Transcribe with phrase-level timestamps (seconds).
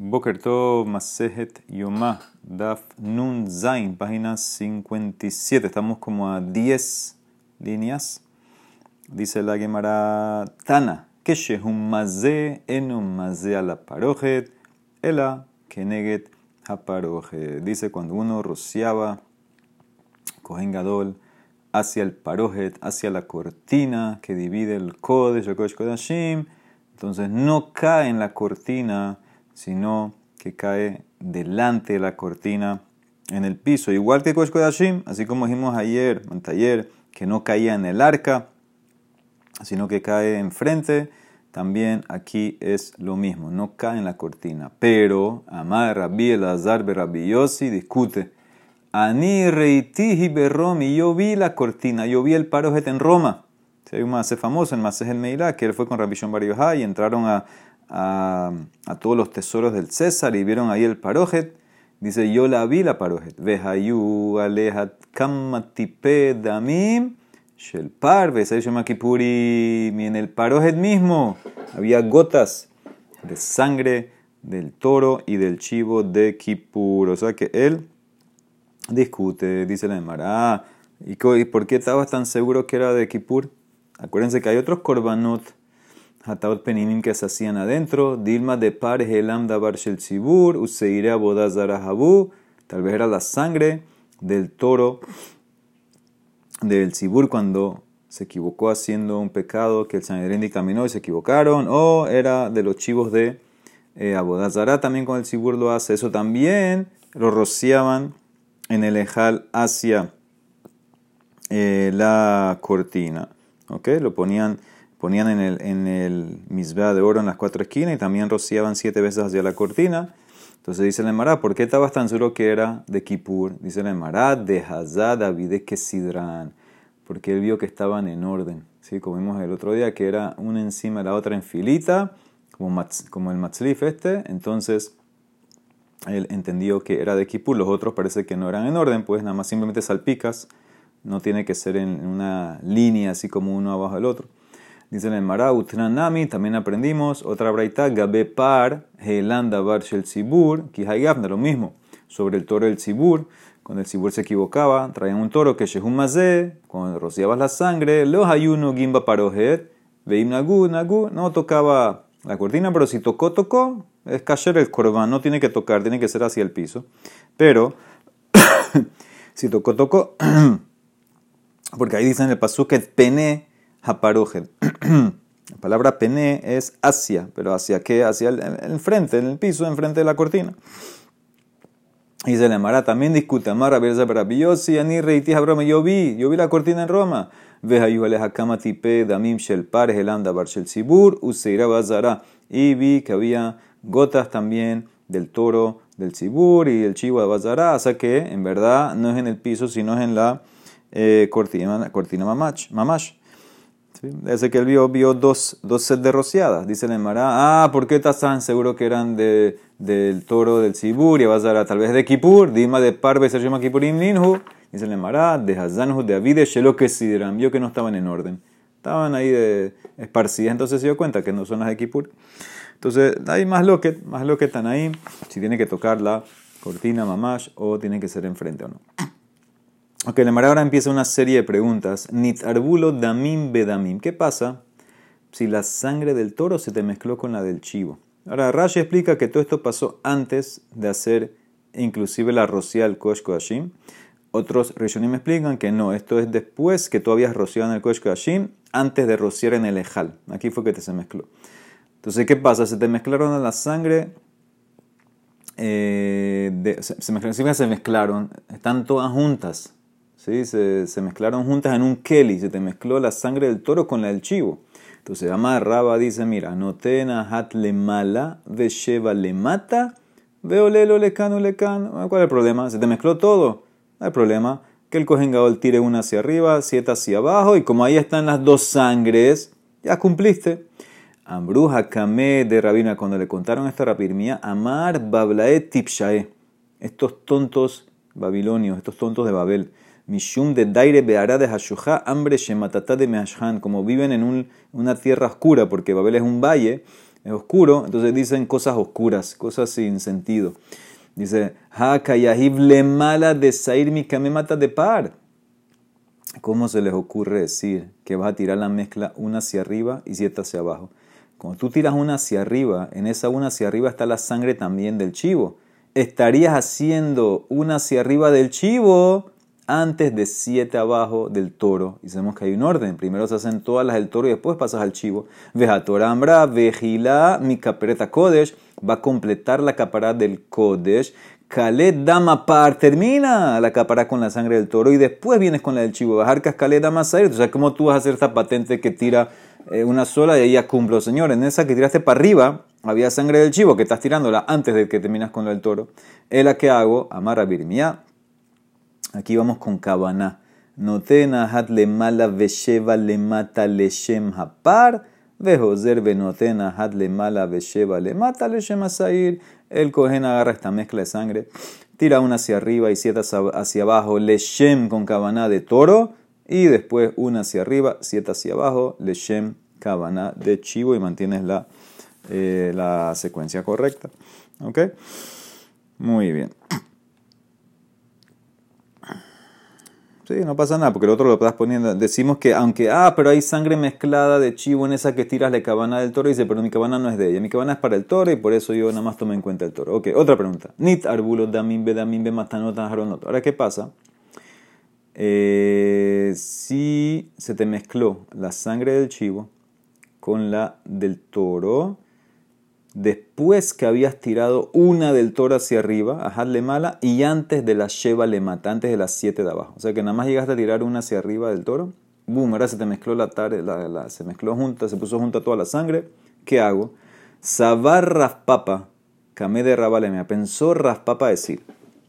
[0.00, 5.66] Boker Tov Masejet Yomah Daf Nun Zain, página 57.
[5.66, 7.16] Estamos como a 10
[7.58, 8.22] líneas.
[9.08, 11.34] Dice la Gemara Tana, que
[11.64, 14.52] un maze un maze a la parojet,
[15.02, 16.30] ela keneget
[16.68, 17.64] haparojet.
[17.64, 19.20] Dice cuando uno rociaba
[20.42, 21.16] Kohen Gadol
[21.72, 26.46] hacia el parojet, hacia la cortina que divide el Kodesh, el Kodesh Kodashim,
[26.92, 29.18] entonces no cae en la cortina
[29.58, 32.80] sino que cae delante de la cortina
[33.28, 33.90] en el piso.
[33.90, 38.46] Igual que Kosh Kodashim, así como dijimos ayer, ayer, que no caía en el arca,
[39.64, 41.10] sino que cae enfrente,
[41.50, 44.70] también aquí es lo mismo, no cae en la cortina.
[44.78, 48.30] Pero, Amar Rabbi Elazar Rabbi Yossi discute.
[48.92, 53.44] Ani reitiji berromi, yo vi la cortina, yo vi el parojet en Roma.
[53.90, 56.44] hay un más famoso, el Masej el Meilá, que él fue con Rabbi Shon Bar
[56.76, 57.44] y entraron a
[57.88, 58.52] a,
[59.00, 61.56] todos los tesoros del César y vieron ahí el parojet.
[62.00, 63.34] Dice, yo la vi la parojet.
[63.40, 67.16] Vejayu alejat kamatipe damim
[67.56, 67.90] shel
[68.60, 71.36] llama Y en el parojet mismo
[71.74, 72.68] había gotas
[73.22, 74.12] de sangre
[74.42, 77.08] del toro y del chivo de Kippur.
[77.08, 77.88] O sea que él
[78.88, 80.64] discute, dice la Emara.
[81.04, 83.50] ¿Y por qué estabas tan seguro que era de Kippur?
[83.98, 85.57] Acuérdense que hay otros korbanot
[86.28, 91.82] Hataot Peninim que se hacían adentro, Dilma de Par Helam Dabar Shel Tzibur, Useire Abodazara
[91.84, 92.30] Habu,
[92.66, 93.82] tal vez era la sangre
[94.20, 95.00] del toro
[96.60, 101.66] del Tzibur cuando se equivocó haciendo un pecado que el Sanedrín dictaminó y se equivocaron,
[101.68, 103.40] o era de los chivos de
[103.96, 108.14] eh, Abodazara, también con el Tzibur lo hace, eso también lo rociaban
[108.68, 110.12] en el Ejal hacia
[111.50, 113.30] eh, la cortina,
[113.68, 113.88] ¿ok?
[114.00, 114.58] Lo ponían
[114.98, 119.24] ponían en el, en de oro en las cuatro esquinas y también rociaban siete veces
[119.24, 120.14] hacia la cortina.
[120.56, 123.58] Entonces dice el Emara, ¿por qué estabas tan seguro que era de Kippur?
[123.60, 126.52] Dice el Emara, de Hazad David Kesidran,
[127.06, 128.64] porque él vio que estaban en orden.
[128.80, 129.00] ¿sí?
[129.00, 132.12] Como vimos el otro día, que era una encima de la otra en filita,
[132.50, 134.24] como, como el Matzlif este.
[134.26, 134.94] Entonces
[136.06, 139.22] él entendió que era de Kippur, los otros parece que no eran en orden, pues
[139.22, 140.48] nada más simplemente salpicas,
[141.02, 144.28] no tiene que ser en una línea así como uno abajo del otro.
[144.90, 150.70] Dice en el Mará, Utranami, también aprendimos, otra braita, Gabe Par, Helanda Bar Shel Tzibur,
[150.70, 151.74] Kihayavna, lo mismo,
[152.06, 153.26] sobre el toro del Tzibur,
[153.62, 155.98] cuando el Tzibur se equivocaba, traían un toro que Shehum
[156.66, 159.70] cuando rociabas la sangre, los ayuno Gimba Parojet,
[160.06, 165.10] Veim Nagu, Nagu, no tocaba la cortina, pero si tocó, tocó, es kasher el corbán,
[165.10, 166.86] no tiene que tocar, tiene que ser hacia el piso.
[167.36, 167.74] Pero,
[169.34, 170.16] si tocó, tocó,
[171.76, 173.47] porque ahí dicen el pasuket pene,
[173.88, 174.50] Haparojet.
[175.50, 178.04] La palabra pene es hacia, pero ¿hacia qué?
[178.04, 180.52] Hacia el, frente, en el piso, enfrente de la cortina.
[182.26, 186.28] Y se le amará, también discute, amarra, versa maravillosa, ani reiti broma, yo vi, yo
[186.28, 187.30] vi la cortina en Roma.
[187.62, 187.86] Veja
[188.20, 192.22] hakama tipe damim shel par helanda bar shel sibur, useira bazara.
[192.50, 197.74] Y vi que había gotas también del toro del sibur y el chivo de bazara,
[197.74, 200.42] o sea que en verdad no es en el piso, sino es en la
[200.92, 202.70] eh, cortina, cortina mamash.
[202.70, 203.12] mamash.
[204.02, 206.66] Desde que él vio, vio dos, dos sets de rociadas.
[206.66, 211.20] Dice el Emara, ah, ¿por qué tan seguro que eran de, del toro del Sibur?
[211.20, 214.40] Y vas a tal vez de Kipur, Dima de Parve, se llama Kipurim Ninhu.
[214.70, 217.36] Dice el Emara, de Hazanhu, de Avide, Shelo que Sidram.
[217.36, 218.40] Vio que no estaban en orden.
[218.76, 222.10] Estaban ahí de esparcidas, entonces se dio cuenta que no son las de Kipur.
[222.74, 224.92] Entonces, hay más loquet, más loquet están ahí.
[225.28, 226.22] Si tiene que tocar la
[226.62, 228.80] cortina mamash o tiene que ser enfrente o no.
[230.06, 232.12] Ok, la ahora empieza una serie de preguntas.
[232.12, 233.98] Nitarbulo damim bedamim.
[233.98, 234.62] ¿Qué pasa
[235.32, 237.98] si la sangre del toro se te mezcló con la del chivo?
[238.24, 241.36] Ahora, Rashi explica que todo esto pasó antes de hacer
[241.74, 243.72] inclusive la rocía al Kosh Kodashim.
[244.30, 248.00] Otros Rishonim explican que no, esto es después que tú habías rociado en el Kosh
[248.00, 250.16] Kodashim, antes de rociar en el Ejal.
[250.30, 251.28] Aquí fue que te se mezcló.
[251.96, 252.66] Entonces, ¿qué pasa?
[252.66, 254.12] Se te mezclaron la sangre,
[255.56, 259.74] eh, se, mezclaron, se mezclaron, están todas juntas
[260.18, 260.44] ¿sí?
[260.44, 264.08] se, mezclaron juntas en un keli, se te mezcló la sangre del toro con la
[264.08, 264.58] del chivo.
[264.98, 269.94] Entonces Raba dice, mira, notena hat le mala, ve sheva le mata,
[270.42, 271.92] veo lelo le cano le cano.
[272.08, 272.68] ¿Cuál es el problema?
[272.68, 273.62] Se te mezcló todo.
[273.98, 274.62] No hay problema.
[274.90, 278.42] Que el cohen tire una hacia arriba, siete hacia abajo, y como ahí están las
[278.42, 280.66] dos sangres, ya cumpliste.
[281.24, 286.30] Ambruja Kame de Rabina, cuando le contaron esta rapirmía, Amar Bablae Tipshae,
[286.80, 289.72] estos tontos babilonios, estos tontos de Babel,
[290.08, 291.46] Mishum de Daire Beara de
[292.06, 296.82] hambre Shematata de Meashhan, como viven en una tierra oscura, porque Babel es un valle,
[297.24, 300.54] es oscuro, entonces dicen cosas oscuras, cosas sin sentido.
[301.14, 301.52] Dice,
[302.56, 305.12] le mala de sair mi mata de par.
[306.40, 310.14] ¿Cómo se les ocurre decir que vas a tirar la mezcla una hacia arriba y
[310.14, 310.88] siete hacia abajo?
[311.36, 314.96] Cuando tú tiras una hacia arriba, en esa una hacia arriba está la sangre también
[314.96, 315.58] del chivo.
[315.94, 319.32] Estarías haciendo una hacia arriba del chivo
[319.68, 321.98] antes de siete abajo del toro.
[322.02, 322.96] Y sabemos que hay un orden.
[322.96, 325.26] Primero se hacen todas las del toro y después pasas al chivo.
[325.54, 328.56] Vejatorambra, vejila, mi capereta kodesh.
[328.86, 331.12] Va a completar la capará del kodesh.
[331.48, 335.74] Khaled Dama Par termina la capará con la sangre del toro y después vienes con
[335.74, 336.16] la del chivo.
[336.16, 337.30] Bajar Khaled Dama Sair.
[337.30, 339.28] O sea, ¿cómo tú vas a hacer esta patente que tira
[339.70, 341.02] eh, una sola y ahí ya cumplo?
[341.02, 344.74] Señor, en esa que tiraste para arriba había sangre del chivo que estás tirándola antes
[344.74, 345.88] de que terminas con la del toro.
[346.30, 348.00] Es la que hago, Amara Birmia
[349.12, 350.40] Aquí vamos con Kabaná.
[350.76, 355.04] Notena hat le mala vesheva le mata le shem hapar.
[355.40, 359.40] Vejoser notena hat le mala vesheva le mata le shem asair.
[359.70, 361.48] El cohen agarra esta mezcla de sangre,
[361.96, 366.14] tira una hacia arriba y siete hacia abajo, le shem con cabana de toro.
[366.46, 371.42] Y después una hacia arriba, siete hacia abajo, le shem cabana de chivo y mantienes
[371.42, 371.66] la,
[372.30, 374.08] eh, la secuencia correcta.
[374.60, 374.78] ¿Ok?
[375.98, 376.50] Muy bien.
[380.28, 381.94] Sí, no pasa nada, porque el otro lo estás poniendo.
[381.94, 385.62] Decimos que, aunque, ah, pero hay sangre mezclada de chivo en esa que tiras la
[385.62, 387.78] cabana del toro, y dice, pero mi cabana no es de ella, mi cabana es
[387.78, 389.96] para el toro y por eso yo nada más tomé en cuenta el toro.
[389.96, 390.74] Ok, otra pregunta.
[390.76, 393.24] Nit arbulo damim be damim be haronot.
[393.24, 393.90] Ahora, ¿qué pasa?
[395.14, 399.48] Eh, si se te mezcló la sangre del chivo
[400.20, 401.96] con la del toro,
[403.02, 407.86] después que habías tirado una del toro hacia arriba, ajadle mala, y antes de la
[407.86, 409.72] sheva le mata, antes de las siete de abajo.
[409.76, 411.92] O sea que nada más llegaste a tirar una hacia arriba del toro,
[412.26, 415.56] boom, ahora se te mezcló la tarde, la, se mezcló junta, se puso junta toda
[415.56, 416.08] la sangre.
[416.44, 416.92] ¿Qué hago?
[417.40, 418.88] Sabar raspapa,
[419.34, 421.62] camé de raba le pensó raspapa decir,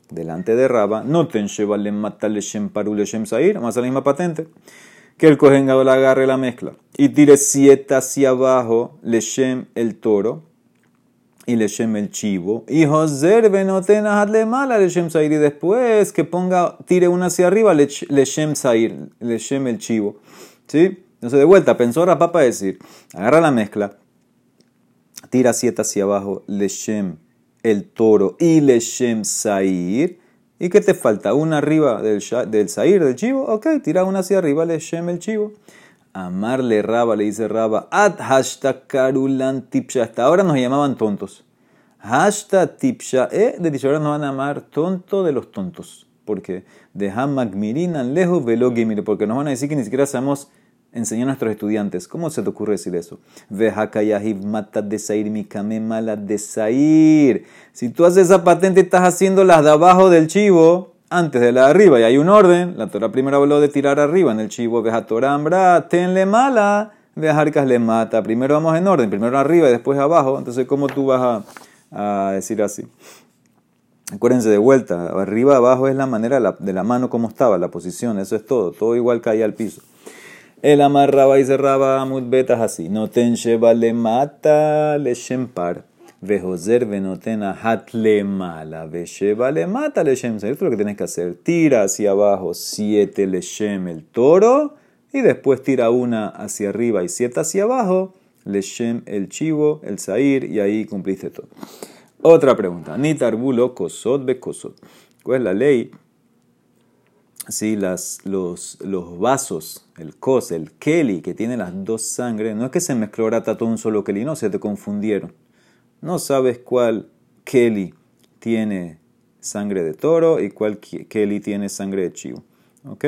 [0.09, 3.75] delante de raba, no ten sheva le mata le shem paru le shem sair, más
[3.75, 4.47] la misma patente
[5.19, 10.48] que el cohen agarre la mezcla y tire siete hacia abajo, le shem el toro,
[11.49, 12.63] y Leshem el chivo.
[12.67, 15.31] Y Joser benotena le mala Leshem Sair.
[15.31, 20.17] Y después que ponga, tire una hacia arriba, Leshem Sair, Leshem el chivo.
[20.67, 21.03] ¿Sí?
[21.15, 22.77] Entonces de vuelta, pensó Rapapa decir,
[23.13, 23.97] agarra la mezcla,
[25.31, 27.17] tira siete hacia abajo, Leshem
[27.63, 30.19] el toro y Leshem Sair.
[30.59, 31.33] ¿Y qué te falta?
[31.33, 33.45] Una arriba del, del Sair, del chivo.
[33.45, 35.53] Ok, tira una hacia arriba, Leshem el chivo.
[36.13, 40.03] Amarle Raba, le dice Raba, at hashtag karulan tipsha.
[40.03, 41.45] Hasta ahora nos llamaban tontos.
[41.99, 46.07] Hashtag tipsha, eh, de dicho ahora nos van a llamar tonto de los tontos.
[46.25, 46.63] Porque
[46.93, 48.73] de hamagmirinan lejos velo
[49.03, 50.49] porque nos van a decir que ni siquiera sabemos
[50.91, 52.07] enseñar a nuestros estudiantes.
[52.07, 53.19] ¿Cómo se te ocurre decir eso?
[53.49, 55.47] Vehakayahib mata de sair mi
[55.79, 57.45] mala de sair.
[57.73, 61.67] Si tú haces esa patente, estás haciendo las de abajo del chivo antes de la
[61.67, 64.81] arriba y hay un orden, la Torah primero habló de tirar arriba en el chivo,
[64.81, 68.21] veja Torah tenle mala, vejarcas le mata.
[68.23, 70.37] Primero vamos en orden, primero arriba y después abajo.
[70.37, 71.43] Entonces, ¿cómo tú vas
[71.91, 72.87] a, decir así?
[74.13, 78.17] Acuérdense de vuelta, arriba, abajo es la manera de la mano como estaba, la posición,
[78.17, 79.81] eso es todo, todo igual caía al piso.
[80.61, 82.89] El amarraba y cerraba betas así.
[82.89, 85.85] No ten le mata le shempar.
[86.21, 90.35] Vejoser venotena hat le mala, vesheva le mata le shem.
[90.35, 91.35] Esto es lo que tienes que hacer.
[91.35, 94.75] Tira hacia abajo siete le shem el toro
[95.13, 99.97] y después tira una hacia arriba y siete hacia abajo le shem el chivo, el
[99.97, 101.47] zair y ahí cumpliste todo.
[102.21, 102.97] Otra pregunta.
[102.97, 104.75] Nitarbulo kosot be kosot.
[105.23, 105.91] ¿Cuál es la ley?
[107.47, 112.65] Si las, los, los vasos, el kos, el keli, que tiene las dos sangres, no
[112.65, 115.31] es que se mezcló ahora todo un solo keli, no, se te confundieron
[116.01, 117.09] no sabes cuál
[117.43, 117.93] Kelly
[118.39, 118.99] tiene
[119.39, 122.43] sangre de toro y cuál Kelly tiene sangre de chivo.
[122.85, 123.05] ¿Ok?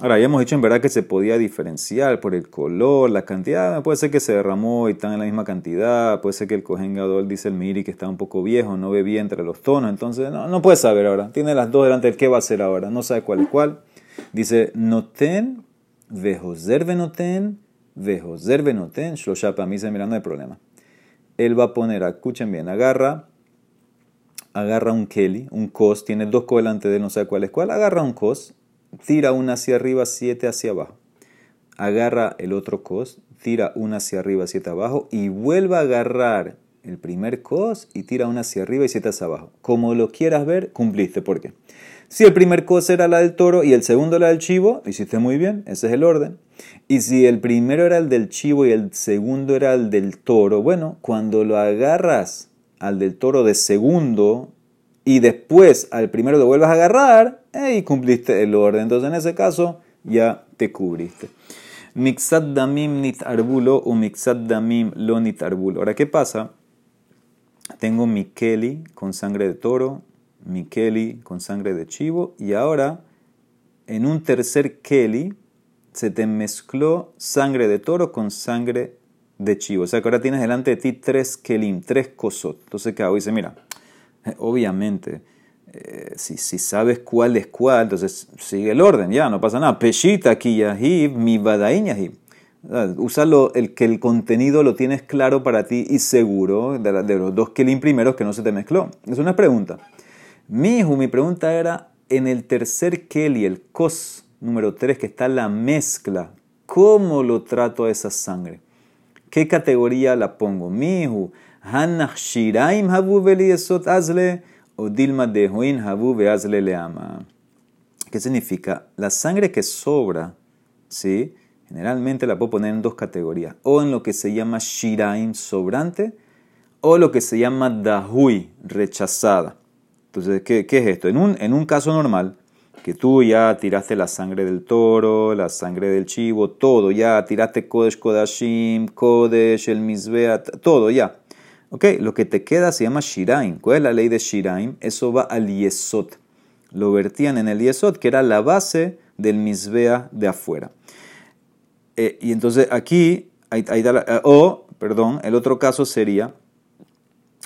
[0.00, 3.82] Ahora, ya hemos dicho en verdad que se podía diferenciar por el color, la cantidad.
[3.82, 6.22] Puede ser que se derramó y están en la misma cantidad.
[6.22, 6.96] Puede ser que el Cohen
[7.28, 9.90] dice el Miri que está un poco viejo, no bien entre los tonos.
[9.90, 11.32] Entonces, no, no puede saber ahora.
[11.32, 12.90] Tiene las dos delante del qué va a hacer ahora.
[12.90, 13.80] No sabe cuál es cuál.
[14.32, 15.64] Dice, noten,
[16.08, 17.58] vejoser venoten,
[17.94, 20.58] Vejoser benoten shlosha para mí se mira no hay problema.
[21.36, 23.28] Él va a poner, escuchen bien, agarra,
[24.52, 27.50] agarra un keli, un cos, tiene dos cos delante de él, no sé cuál es
[27.50, 28.54] cuál, agarra un cos,
[29.06, 30.98] tira una hacia arriba, siete hacia abajo.
[31.76, 36.98] Agarra el otro cos, tira una hacia arriba, siete abajo y vuelve a agarrar el
[36.98, 39.50] primer cos y tira una hacia arriba y siete hacia abajo.
[39.62, 41.22] Como lo quieras ver, cumpliste.
[41.22, 41.52] ¿Por qué?
[42.08, 45.18] Si el primer cos era la del toro y el segundo la del chivo, hiciste
[45.18, 46.38] muy bien, ese es el orden.
[46.90, 50.60] Y si el primero era el del chivo y el segundo era el del toro,
[50.60, 54.48] bueno, cuando lo agarras al del toro de segundo
[55.04, 58.82] y después al primero lo vuelvas a agarrar, y cumpliste el orden.
[58.82, 61.28] Entonces en ese caso ya te cubriste.
[61.94, 65.78] Mixat damim nit arbulo o mixat damim lo nit arbulo.
[65.78, 66.50] Ahora, ¿qué pasa?
[67.78, 70.02] Tengo mi keli con sangre de toro,
[70.44, 73.04] mi keli con sangre de chivo y ahora
[73.86, 75.34] en un tercer keli
[75.92, 78.96] se te mezcló sangre de toro con sangre
[79.38, 79.84] de chivo.
[79.84, 82.60] O sea que ahora tienes delante de ti tres kelim, tres kosot.
[82.64, 83.14] Entonces, ¿qué hago?
[83.14, 83.54] Dice, mira,
[84.38, 85.22] obviamente,
[85.72, 89.78] eh, si, si, sabes cuál es cuál, entonces sigue el orden, ya, no pasa nada.
[89.78, 92.12] Peshita, kiyahib, mi badain yahib.
[92.98, 97.50] Úsalo, el que el contenido lo tienes claro para ti y seguro de, los dos
[97.50, 98.90] kelim primeros que no se te mezcló.
[99.06, 99.78] Es una pregunta.
[100.46, 105.48] Mi mi pregunta era, en el tercer keli, el kos número 3, que está la
[105.48, 106.32] mezcla,
[106.66, 108.60] ¿cómo lo trato a esa sangre?
[109.28, 110.70] ¿Qué categoría la pongo?
[110.70, 111.30] Mi hijo,
[111.62, 113.22] Hanach Shiraim Habu
[113.86, 114.42] Azle
[114.76, 117.26] o Dilma de Huin Habu Azle Leama.
[118.10, 118.86] ¿Qué significa?
[118.96, 120.34] La sangre que sobra,
[120.88, 121.34] ¿sí?
[121.68, 126.16] Generalmente la puedo poner en dos categorías, o en lo que se llama shiraim, sobrante,
[126.80, 129.56] o lo que se llama dahui, rechazada.
[130.06, 131.06] Entonces, ¿qué, es esto?
[131.06, 132.39] En un, en un caso normal,
[132.82, 137.68] que tú ya tiraste la sangre del toro, la sangre del chivo, todo, ya tiraste
[137.68, 141.16] Kodesh Kodashim, Kodesh, el Mizbea, todo ya.
[141.70, 143.58] Ok, lo que te queda se llama Shiraim.
[143.58, 144.76] ¿Cuál es la ley de Shiraim?
[144.80, 146.18] Eso va al Yesot.
[146.72, 150.72] Lo vertían en el Yesot, que era la base del Mizbea de afuera.
[151.96, 156.34] Eh, y entonces aquí, eh, o, perdón, el otro caso sería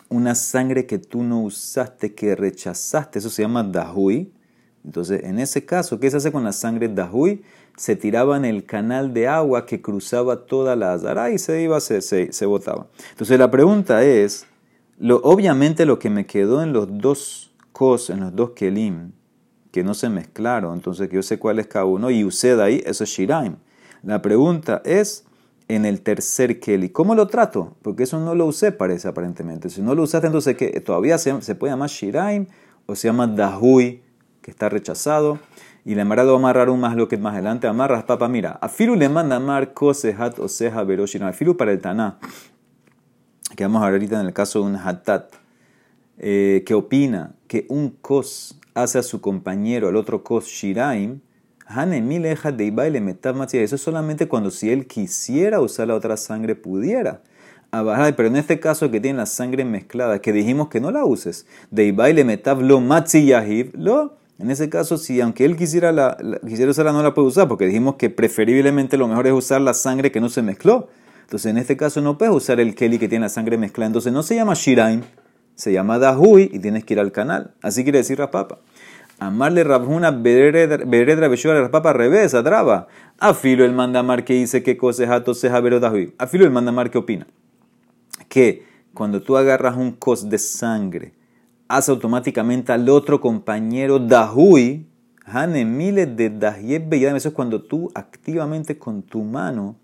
[0.09, 4.33] una sangre que tú no usaste, que rechazaste, eso se llama dahui.
[4.85, 7.43] Entonces, en ese caso, ¿qué se hace con la sangre dahui?
[7.77, 11.81] Se tiraba en el canal de agua que cruzaba toda la azara y se iba,
[11.81, 12.87] se, se, botaba.
[13.11, 14.47] Entonces, la pregunta es,
[14.99, 19.13] lo, obviamente lo que me quedó en los dos kos, en los dos kelim,
[19.73, 22.83] que no se mezclaron, entonces que yo sé cuál es cada uno, y de ahí,
[22.87, 23.57] eso es shiraim.
[24.05, 25.25] La pregunta es
[25.67, 26.91] en el tercer Keli.
[26.91, 27.77] ¿Cómo lo trato?
[27.83, 29.71] Porque eso no lo usé, parece aparentemente.
[29.71, 30.81] Si no lo usaste, entonces ¿qué?
[30.81, 32.47] todavía se, puede llamar Shiraim
[32.87, 34.04] o se llama Dahui,
[34.45, 35.39] que está rechazado.
[35.87, 37.67] Y le amarrado va a amarrar un más lo que más adelante.
[37.67, 38.59] Amarras, papa, mira.
[38.61, 41.29] Afilu le manda amar kosehat o seja veroshiram.
[41.29, 42.19] Afilu para el taná.
[43.57, 45.33] Que vamos a ver ahorita en el caso de un hatat.
[46.19, 51.21] Eh, que opina que un kos hace a su compañero, al otro kos shiraim
[51.67, 57.23] eso es solamente cuando si él quisiera usar la otra sangre pudiera.
[57.71, 61.47] Pero en este caso que tiene la sangre mezclada, que dijimos que no la uses,
[61.71, 63.33] de baile metav lo matzi
[63.73, 64.17] lo.
[64.39, 67.67] En ese caso, si aunque él quisiera, la, quisiera usarla, no la puede usar, porque
[67.67, 70.89] dijimos que preferiblemente lo mejor es usar la sangre que no se mezcló.
[71.23, 73.87] Entonces, en este caso, no puedes usar el keli que tiene la sangre mezclada.
[73.87, 75.03] Entonces, no se llama shiraim,
[75.55, 77.55] se llama dahui y tienes que ir al canal.
[77.63, 78.59] Así quiere decir rapapa.
[79.21, 82.89] Amarle Rabjuna Beredra Beshua Rapapa revés, atraba.
[83.19, 86.15] Afilo el mandamar que dice que cosejato seja verodahui.
[86.19, 87.27] Afilo el mandamar que opina.
[88.29, 91.13] Que cuando tú agarras un cos de sangre,
[91.69, 94.87] hace automáticamente al otro compañero dahui.
[95.49, 99.77] Miles de dahieb Eso es cuando tú activamente con tu mano,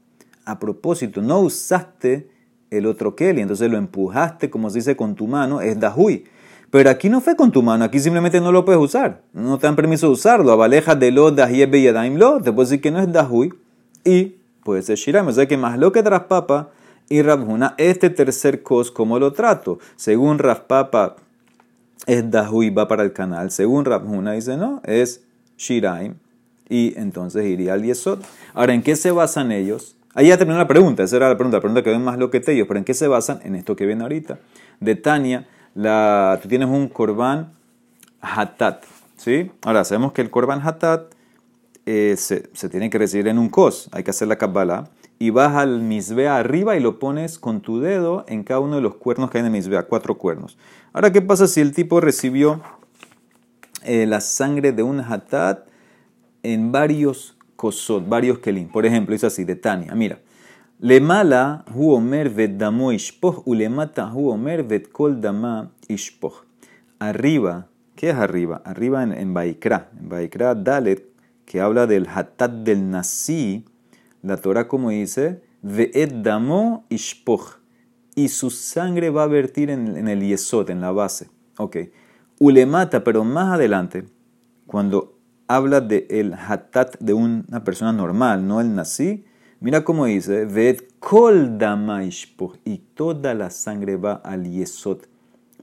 [0.45, 2.29] a propósito, no usaste
[2.71, 6.25] el otro keli, entonces lo empujaste, como se dice, con tu mano, es dahui.
[6.71, 9.23] Pero aquí no fue con tu mano, aquí simplemente no lo puedes usar.
[9.33, 10.53] No te dan permiso de usarlo.
[10.53, 12.41] Abaleja de lo dahiebe y lo.
[12.41, 13.53] Te puedo decir que no es dahui
[14.05, 15.27] y puede ser shiram.
[15.27, 16.71] O sea que más lo que traspapa
[17.09, 19.81] y Rabhuna, este tercer cos, ¿cómo lo trato?
[19.97, 21.17] Según Raspapa
[22.07, 23.51] es dahui, va para el canal.
[23.51, 25.23] Según Rabhuna dice no, es
[25.57, 26.15] shiraim.
[26.69, 28.21] Y entonces iría al yesod.
[28.55, 29.97] Ahora, ¿en qué se basan ellos?
[30.15, 32.31] Ahí ya terminó la pregunta, esa era la pregunta, la pregunta que ven más lo
[32.31, 33.41] que te ellos, pero ¿en qué se basan?
[33.45, 34.39] En esto que viene ahorita.
[34.81, 37.53] De Tania la, tú tienes un korban
[38.21, 38.85] hatat.
[39.17, 39.51] ¿sí?
[39.63, 41.13] Ahora, sabemos que el korban hatat
[41.87, 44.89] eh, se, tiene que recibir en un kos, hay que hacer la kabbalah.
[45.23, 48.81] Y vas al misbea arriba y lo pones con tu dedo en cada uno de
[48.81, 50.57] los cuernos que hay en el misbea, cuatro cuernos.
[50.95, 52.63] Ahora, ¿qué pasa si el tipo recibió
[53.85, 55.67] eh, la sangre de un hatat
[56.43, 58.69] en varios kosot, varios kelim?
[58.69, 59.95] Por ejemplo, es así, de Tania.
[59.95, 60.21] Mira,
[60.79, 62.91] le mala hu omer damo
[63.45, 65.71] u le mata hu omer kol dama.
[66.99, 68.63] Arriba, ¿qué es arriba?
[68.65, 71.05] Arriba en, en Baikra, en Baikra Dalet,
[71.45, 73.67] que habla del hatat del nasi,
[74.23, 77.59] la Torah como dice, ve'et damo ishpoch.
[78.15, 81.31] y su sangre va a vertir en, el yesot, en la base.
[81.57, 81.77] Ok.
[82.39, 84.05] Ulemata, pero más adelante,
[84.67, 89.25] cuando habla del el hatat de una persona normal, no el nací,
[89.61, 91.59] mira cómo dice, ved kol
[92.65, 95.09] y toda la sangre va al yesot.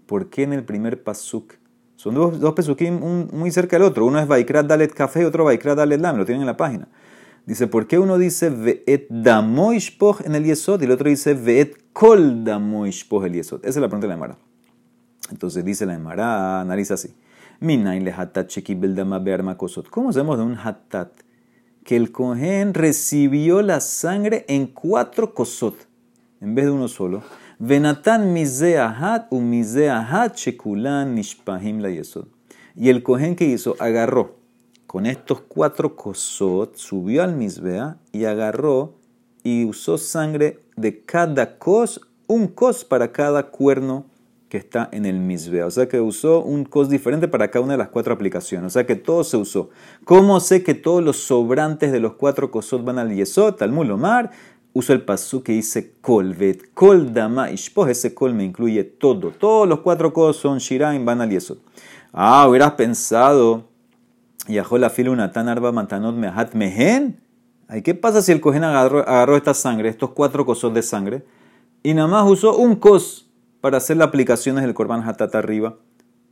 [0.06, 1.54] ¿Por qué en el primer pasuk?
[1.98, 2.54] Son dos, dos
[3.34, 4.06] muy cerca del otro.
[4.06, 6.16] Uno es Vaikrat Dalet Café y otro Vaikrat Dalet Lam.
[6.16, 6.88] Lo tienen en la página.
[7.48, 11.94] Dice, ¿por qué uno dice Ve'et Damoishpoch en el Yesod y el otro dice Ve'et
[11.94, 13.62] Kol Damoishpoch el Yesod?
[13.62, 14.38] Esa es la pregunta de la Emara.
[15.32, 17.16] Entonces dice la Emara, analiza así.
[17.62, 18.52] Minain le hatat
[19.56, 19.90] kosot.
[19.90, 21.10] ¿Cómo sabemos de un hatat?
[21.86, 25.88] Que el cohen recibió la sangre en cuatro kosot,
[26.42, 27.24] en vez de uno solo.
[27.60, 32.28] Venatan mizeahat u mizeahat shekulan nishpahim la yesod.
[32.76, 34.37] Y el cohen que hizo, agarró
[34.88, 38.96] con estos cuatro kosot, subió al misbea y agarró
[39.44, 44.06] y usó sangre de cada kos, un kos para cada cuerno
[44.50, 45.66] que está en el misbea.
[45.66, 48.68] O sea que usó un cos diferente para cada una de las cuatro aplicaciones.
[48.68, 49.70] O sea que todo se usó.
[50.06, 54.32] ¿Cómo sé que todos los sobrantes de los cuatro kosot van al yesot, al mulomar?
[54.74, 59.32] uso el pasú que dice kolvet, kol dama ishpoh, ese kol me incluye todo.
[59.32, 61.58] Todos los cuatro cosas son shiraim, van al yesod.
[62.14, 63.66] Ah, hubieras pensado,
[64.48, 67.22] yahol la fila una tan arba matanot mehat mehen.
[67.84, 71.26] ¿Qué pasa si el cohen agarró, esta sangre, estos cuatro cosos de sangre,
[71.84, 75.78] y nada más usó un cos para hacer las aplicaciones del korban hatat arriba?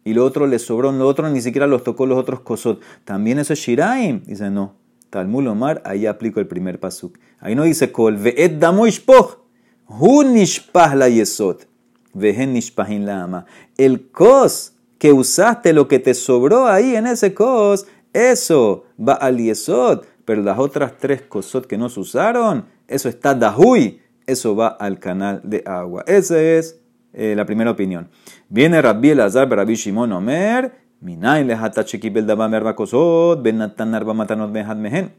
[0.06, 2.82] Y lo otro le sobró, lo otro ni siquiera los tocó los otros cosot.
[3.04, 4.24] También eso es shiraim.
[4.24, 4.76] Dice, no.
[5.10, 7.18] Talmud Omar, ahí aplico el primer pasuk.
[7.40, 9.38] Ahí no dice kol, ve'et damo ishpoch,
[9.88, 11.68] hu nishpah la yesot,
[12.14, 13.46] ve'hen nishpahin la ama.
[13.78, 19.40] El kos que usaste, lo que te sobró ahí en ese kos, eso va al
[19.40, 24.70] yesod, pero las otras tres cosot que no se usaron, eso está dahui, eso va
[24.70, 26.06] al canal de agua.
[26.08, 26.80] Esa es
[27.12, 28.08] eh, la primera opinión.
[28.48, 34.14] Viene Rabbi Elazar, Rabbi Shimon Omer, Minain lehatat shekibel davam erba kosot, ben natan arba
[34.14, 35.12] matanot behad mehen.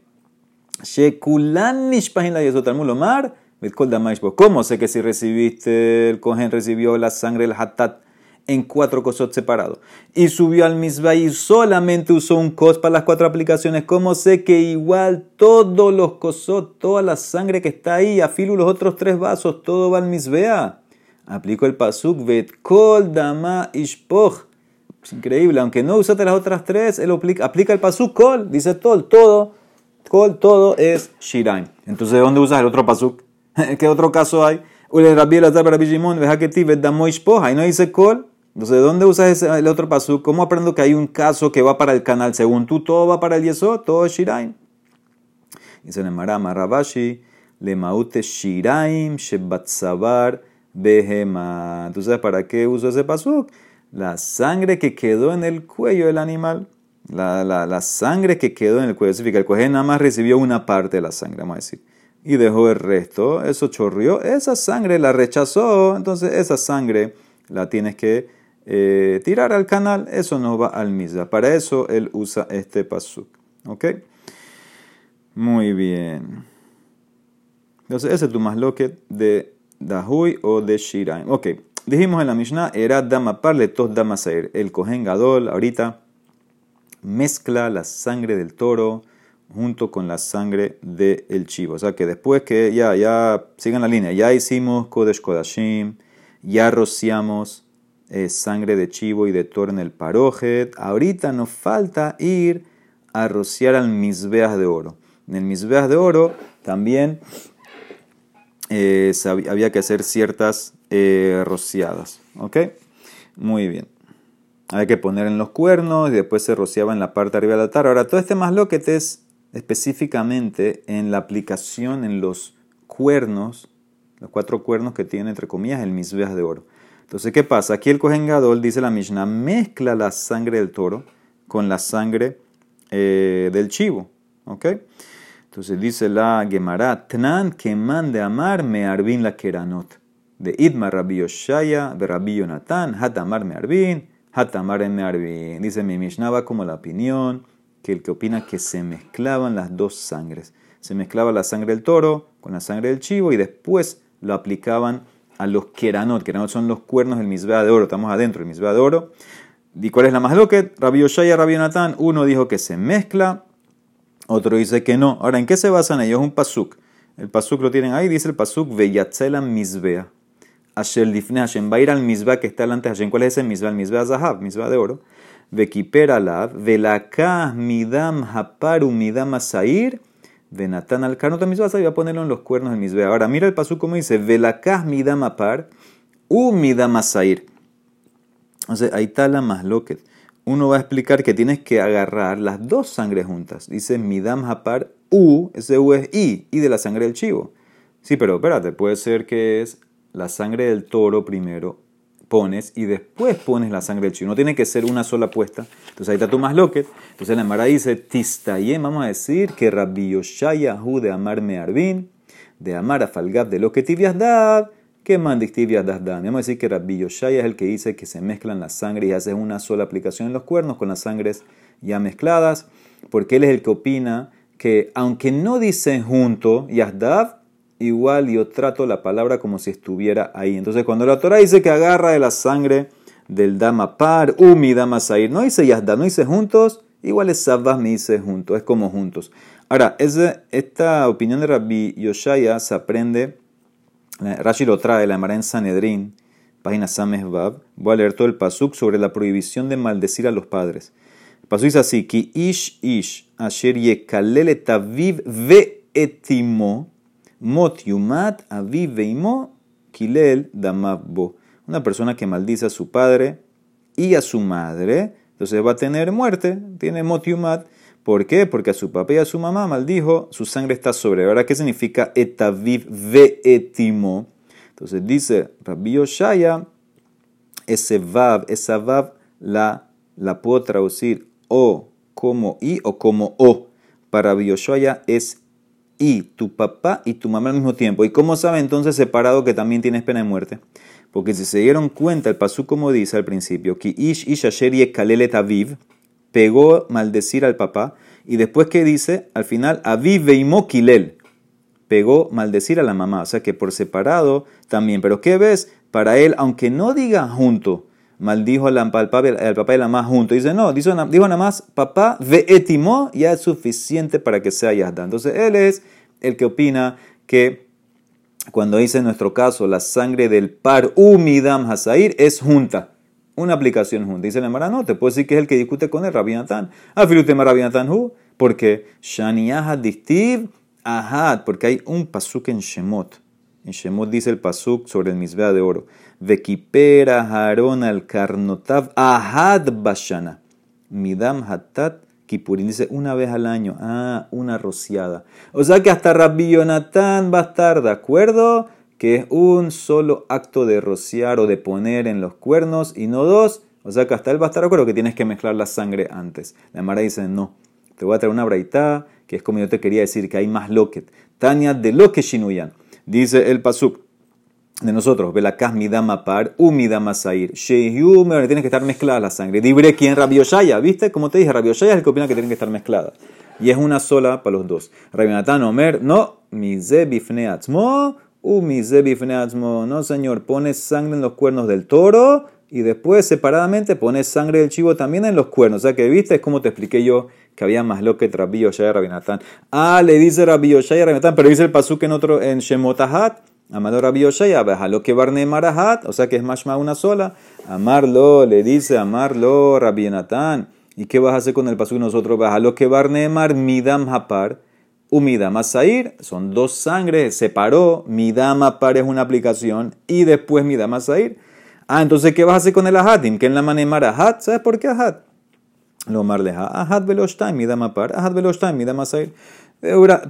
[0.81, 3.89] Shekulan nishpahin la yesod almul omar, bet kol
[4.35, 8.06] ¿Cómo sé que si recibiste el cohen, recibió la sangre, el hatat?
[8.47, 9.79] En cuatro cosot separados?
[10.13, 13.83] Y subió al misbah y solamente usó un cos para las cuatro aplicaciones.
[13.83, 18.67] ¿Cómo sé que igual todos los cosot, toda la sangre que está ahí, afilo los
[18.67, 20.81] otros tres vasos, todo va al misbea?
[21.25, 24.47] Aplico el pasuk, vet kol dama ishpoch
[25.13, 29.53] increíble, aunque no usaste las otras tres, él aplica, el pasuk kol, dice todo, todo,
[30.09, 31.65] kol, todo es shiraim.
[31.85, 33.23] Entonces, ¿de dónde usas el otro pasuk?
[33.79, 34.61] ¿Qué otro caso hay?
[34.89, 38.27] Ule Rabbi Elazar Rabbi Shimon, veja que tibe y no dice kol.
[38.57, 40.23] Entonces, ¿de dónde usas el otro pasuk?
[40.23, 42.33] ¿Cómo aprendo que hay un caso que va para el canal?
[42.33, 44.55] Según tú, todo va para el yeso, todo es shiraim.
[45.83, 47.21] Dice el Marama Rabashi,
[47.59, 50.41] le maute shiraim shebatzabar
[50.73, 51.83] behema.
[51.85, 53.51] Entonces, ¿para qué uso ese pasuk?
[53.91, 56.67] la sangre que quedó en el cuello del animal,
[57.07, 60.37] la, la, la sangre que quedó en el cuello, significa el cojín nada más recibió
[60.37, 61.83] una parte de la sangre, vamos a decir,
[62.23, 67.13] y dejó el resto, eso chorrió, esa sangre la rechazó, entonces esa sangre
[67.47, 68.27] la tienes que
[68.69, 73.29] eh, tirar al canal, eso no va al misa, para eso él usa este pasuk,
[73.65, 73.85] ¿ok?
[75.35, 76.43] Muy bien.
[77.83, 81.29] Entonces ese es tu masloquet de Dahui o de Shiraim.
[81.29, 81.47] Ok.
[81.85, 84.51] Dijimos en la Mishnah, era dama parle tos dama sair.
[84.53, 86.01] El Kohen Gadol ahorita
[87.01, 89.03] mezcla la sangre del toro
[89.53, 91.75] junto con la sangre del chivo.
[91.75, 95.95] O sea que después que ya, ya, sigan la línea, ya hicimos Kodesh Kodashim,
[96.41, 97.66] ya rociamos
[98.09, 102.63] eh, sangre de chivo y de toro en el parojet, ahorita nos falta ir
[103.13, 104.95] a rociar al misbeas de oro.
[105.27, 107.19] En el misbeas de oro también
[108.69, 109.13] eh,
[109.49, 112.21] había que hacer ciertas eh, rociadas.
[112.37, 112.57] ¿Ok?
[113.35, 113.87] Muy bien.
[114.69, 117.61] Hay que poner en los cuernos y después se rociaba en la parte arriba del
[117.63, 117.87] altar.
[117.87, 123.69] Ahora, todo este más lo que te es específicamente en la aplicación en los cuernos,
[124.19, 126.65] los cuatro cuernos que tiene, entre comillas, el misbeas de oro.
[127.07, 127.75] Entonces, ¿qué pasa?
[127.75, 131.05] Aquí el Kohen Gadol, dice la Mishnah, mezcla la sangre del toro
[131.47, 132.41] con la sangre
[132.91, 134.09] eh, del chivo.
[134.43, 134.65] ¿Ok?
[135.45, 140.01] Entonces dice la Gemara, Tnan que mande amar me arbin la keranot.
[140.37, 145.61] De Idma Rabbi Yoshaya, de Rabbi Yonatan, Hatamar me arbin, Hatamar me arbin.
[145.61, 147.47] Dice mi Mishnah va como la opinión
[147.83, 150.53] que el que opina que se mezclaban las dos sangres.
[150.81, 155.03] Se mezclaba la sangre del toro con la sangre del chivo y después lo aplicaban
[155.37, 156.23] a los keranot.
[156.23, 157.83] Keranot son los cuernos del misbea de oro.
[157.83, 159.11] Estamos adentro del misbea de oro.
[159.79, 160.71] ¿Y cuál es la más loca?
[160.79, 161.95] Rabbi Yoshaya, Rabbi Yonatan.
[161.97, 163.43] Uno dijo que se mezcla
[164.27, 165.17] otro dice que no.
[165.21, 166.19] Ahora, ¿en qué se basan ellos?
[166.19, 166.75] Un pasuk.
[167.15, 170.09] El pasuk lo tienen ahí, dice el pasuk, Veyatzela misbea.
[170.75, 173.09] Asher Lifne Hashem, va a ir al misba que está delante de Hashem.
[173.09, 173.69] ¿Cuál es ese misba?
[173.69, 174.99] El misba Zahab, misba de oro.
[175.49, 180.01] Vekiper alav, velakah midam haparu midam asair,
[180.49, 183.03] venatan al carno también va a ponerlo en los cuernos del misbe.
[183.03, 185.69] Ahora mira el pasú como dice, velakah midam apar,
[186.27, 187.45] u midam asair.
[188.61, 189.99] Entonces ahí está la masloquet.
[190.45, 193.69] Uno va a explicar que tienes que agarrar las dos sangres juntas.
[193.69, 197.53] Dice midam hapar u, ese u es i, y de la sangre del chivo.
[198.01, 199.79] Sí, pero espérate, puede ser que es
[200.13, 201.79] la sangre del toro primero,
[202.27, 204.29] pones y después pones la sangre del chivo.
[204.29, 205.65] No tiene que ser una sola puesta.
[205.89, 206.87] Entonces ahí está tu más loquet.
[207.11, 212.09] Entonces la Mara dice, Tistayem, vamos a decir que Rabbi Yoshaya hu de amar mearbin,
[212.59, 214.69] de amar a falgab de lo que tibias dad,
[215.03, 216.01] que mandis tibias dad.
[216.01, 219.09] Vamos a decir que Rabbi Yoshaya es el que dice que se mezclan las sangres
[219.09, 221.43] y hace una sola aplicación en los cuernos con las sangres
[221.81, 222.67] ya mezcladas,
[223.09, 227.37] porque él es el que opina que aunque no dicen junto, Yazdad,
[227.79, 230.57] igual yo trato la palabra como si estuviera ahí.
[230.57, 232.89] Entonces, cuando la Torah dice que agarra de la sangre
[233.27, 237.79] del dama par, umi dama sair, no dice Yazdad, no dice juntos, igual es Sabas
[237.79, 239.31] me dice juntos, es como juntos.
[239.69, 243.37] Ahora, esta opinión de Rabbi Yoshaya se aprende,
[244.23, 246.15] eh, Rashi lo trae, la Emara en Sanedrin,
[246.61, 247.61] página Sames Bab.
[247.75, 250.93] Voy a leer todo el pasuk sobre la prohibición de maldecir a los padres.
[251.41, 256.89] El pasuk dice así: Ki ish ish asher yekalele taviv ve etimo
[257.39, 259.57] mot yumat veimo
[259.91, 261.35] kilel damabbo.
[261.67, 263.41] Una persona que maldice a su padre
[263.95, 267.67] y a su madre, entonces va a tener muerte, tiene mot yumat.
[268.03, 268.45] ¿Por qué?
[268.45, 271.25] Porque a su papá y a su mamá maldijo, su sangre está sobre.
[271.25, 274.27] Ahora, ¿qué significa etaviv ve etimo?
[274.69, 276.67] Entonces dice Rabbi Yoshaya,
[277.65, 283.67] ese vav, esa vav la, la puedo traducir o como i o como o.
[284.09, 285.41] Para Yoshaya es
[285.97, 288.05] y tu papá y tu mamá al mismo tiempo.
[288.05, 290.59] ¿Y cómo sabe entonces separado que también tienes pena de muerte?
[291.11, 294.91] Porque si se dieron cuenta, el pasú como dice al principio, que ish ish asher
[294.91, 295.77] kalelet aviv,
[296.31, 301.17] pegó maldecir al papá, y después que dice, al final, aviv veimó kilel,
[301.87, 303.21] pegó maldecir a la mamá.
[303.21, 305.01] O sea que por separado también.
[305.01, 305.71] Pero ¿qué ves?
[305.91, 307.86] Para él, aunque no diga junto,
[308.19, 310.33] maldijo al, papá, al papá y la mamá junto.
[310.33, 315.03] Dice, no, dijo, nada más, papá ve etimo, ya es suficiente para que sea Yazda.
[315.03, 315.83] Entonces él es
[316.21, 317.67] el que opina que
[318.51, 322.93] cuando dice en nuestro caso la sangre del par umidam hasair es junta.
[323.35, 324.21] Una aplicación junta.
[324.21, 326.71] Dice la Mara, no, te decir que es el que discute con el Rabinatán.
[326.95, 330.49] Afilutema Rabinatán hu, porque Shaniyahat distiv
[330.83, 333.21] ahad, porque hay un pasuk en Shemot.
[333.63, 335.85] En Shemot dice el pasuk sobre el misbea de oro.
[336.19, 340.41] Vekipera Harón al Karnotav Ahad Bashana.
[340.89, 343.77] Midam Hatat Kipurin dice una vez al año.
[343.79, 345.25] Ah, una rociada.
[345.53, 350.25] O sea que hasta Rabbi Yonatán va a estar de acuerdo que es un solo
[350.27, 353.61] acto de rociar o de poner en los cuernos y no dos.
[353.83, 355.67] O sea que hasta él va a estar de acuerdo que tienes que mezclar la
[355.67, 356.55] sangre antes.
[356.73, 357.53] La Mara dice no.
[357.95, 360.47] Te voy a traer una braita que es como yo te quería decir que hay
[360.47, 361.11] más loquet.
[361.37, 362.73] Tania de lo que shinuyan.
[363.05, 364.06] Dice el pasuk
[364.81, 369.59] de nosotros, Belakaz midama par, umidama sair, sheyume, tiene que estar mezclada la sangre.
[369.59, 371.11] Dibre quien Rabioshaya, ¿viste?
[371.11, 373.13] Como te dije, Rabioshaya es el que opina que tienen que estar mezcladas.
[373.59, 374.91] Y es una sola para los dos.
[375.11, 379.87] Rabinatán Omer, no, mize bifne atzmo, umize bifne atzmo.
[379.87, 384.69] No, señor, pones sangre en los cuernos del toro y después separadamente pones sangre del
[384.69, 385.79] chivo también en los cuernos.
[385.79, 386.35] O sea que, ¿viste?
[386.35, 389.39] Es como te expliqué yo que había más lo que Rabbi Yoshaya y Rabinatán.
[389.71, 393.39] Ah, le dice Rabbi Yoshaya y Rabinatán, pero dice el pasuk en otro, en Shemotahat,
[393.69, 397.33] Amado Rabbi Yoshaya, lo que Barne Marahat, o sea que es mashma una sola.
[397.67, 400.69] Amarlo, le dice amarlo Rabbi Natán.
[400.95, 402.39] ¿Y qué vas a hacer con el pasú nosotros?
[402.61, 404.61] lo que Barne Mar Midam Hapar,
[405.09, 408.05] Umidam Asair, son dos sangres, separó.
[408.07, 411.37] Midam Hapar es una aplicación y después Midam Asair.
[411.89, 413.37] Ah, entonces ¿qué vas a hacer con el Ahatim?
[413.37, 415.23] Que en la mane Marahat, ¿sabes por qué Ahat?
[416.07, 419.33] Lo marleja, Ahat Veloshtaim, Midam Hapar, Ahat Veloshtaim, Midam Asair.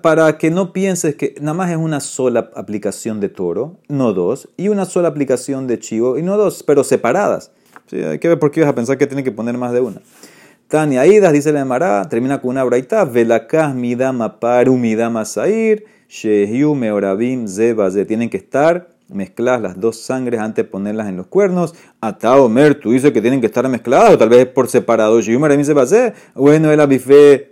[0.01, 4.49] Para que no pienses que nada más es una sola aplicación de toro, no dos,
[4.57, 7.51] y una sola aplicación de chivo, y no dos, pero separadas.
[7.91, 10.01] hay que ver por qué vas a pensar que tiene que poner más de una.
[10.67, 16.75] Tania Idas, dice la Emara, termina con una braita, velakah midama paru midama sair, shehiu
[16.75, 21.73] meorabim zeba, tienen que estar mezclas las dos sangres antes de ponerlas en los cuernos.
[22.01, 25.19] Atao Mer, tú dices que tienen que estar mezcladas, o tal vez por separado.
[26.35, 27.49] Bueno, el abife,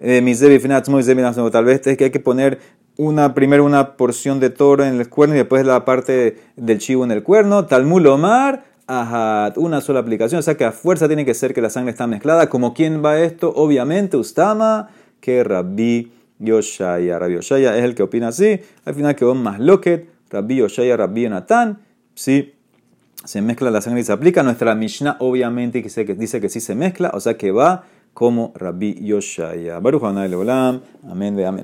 [1.52, 2.60] tal vez es que hay que poner
[2.98, 7.04] una, primero una porción de toro en el cuerno y después la parte del chivo
[7.04, 7.66] en el cuerno.
[7.66, 10.40] Talmud Omar, ajat, una sola aplicación.
[10.40, 12.50] O sea que a fuerza tiene que ser que la sangre está mezclada.
[12.50, 14.90] Como quién va esto, obviamente, Ustama,
[15.20, 17.20] que Rabbi Yoshaya.
[17.20, 18.60] Rabbi Yoshaya es el que opina así.
[18.86, 21.80] Al final quedó más loquet Rabbi Oshaya, Rabbi Natán,
[22.14, 22.54] sí,
[23.24, 24.44] se mezcla la sangre y se aplica.
[24.44, 28.54] Nuestra Mishnah obviamente dice que, dice que sí se mezcla, o sea que va como
[28.56, 29.80] Rabbi Yoshaya.
[29.80, 31.64] Baruch amén de amén.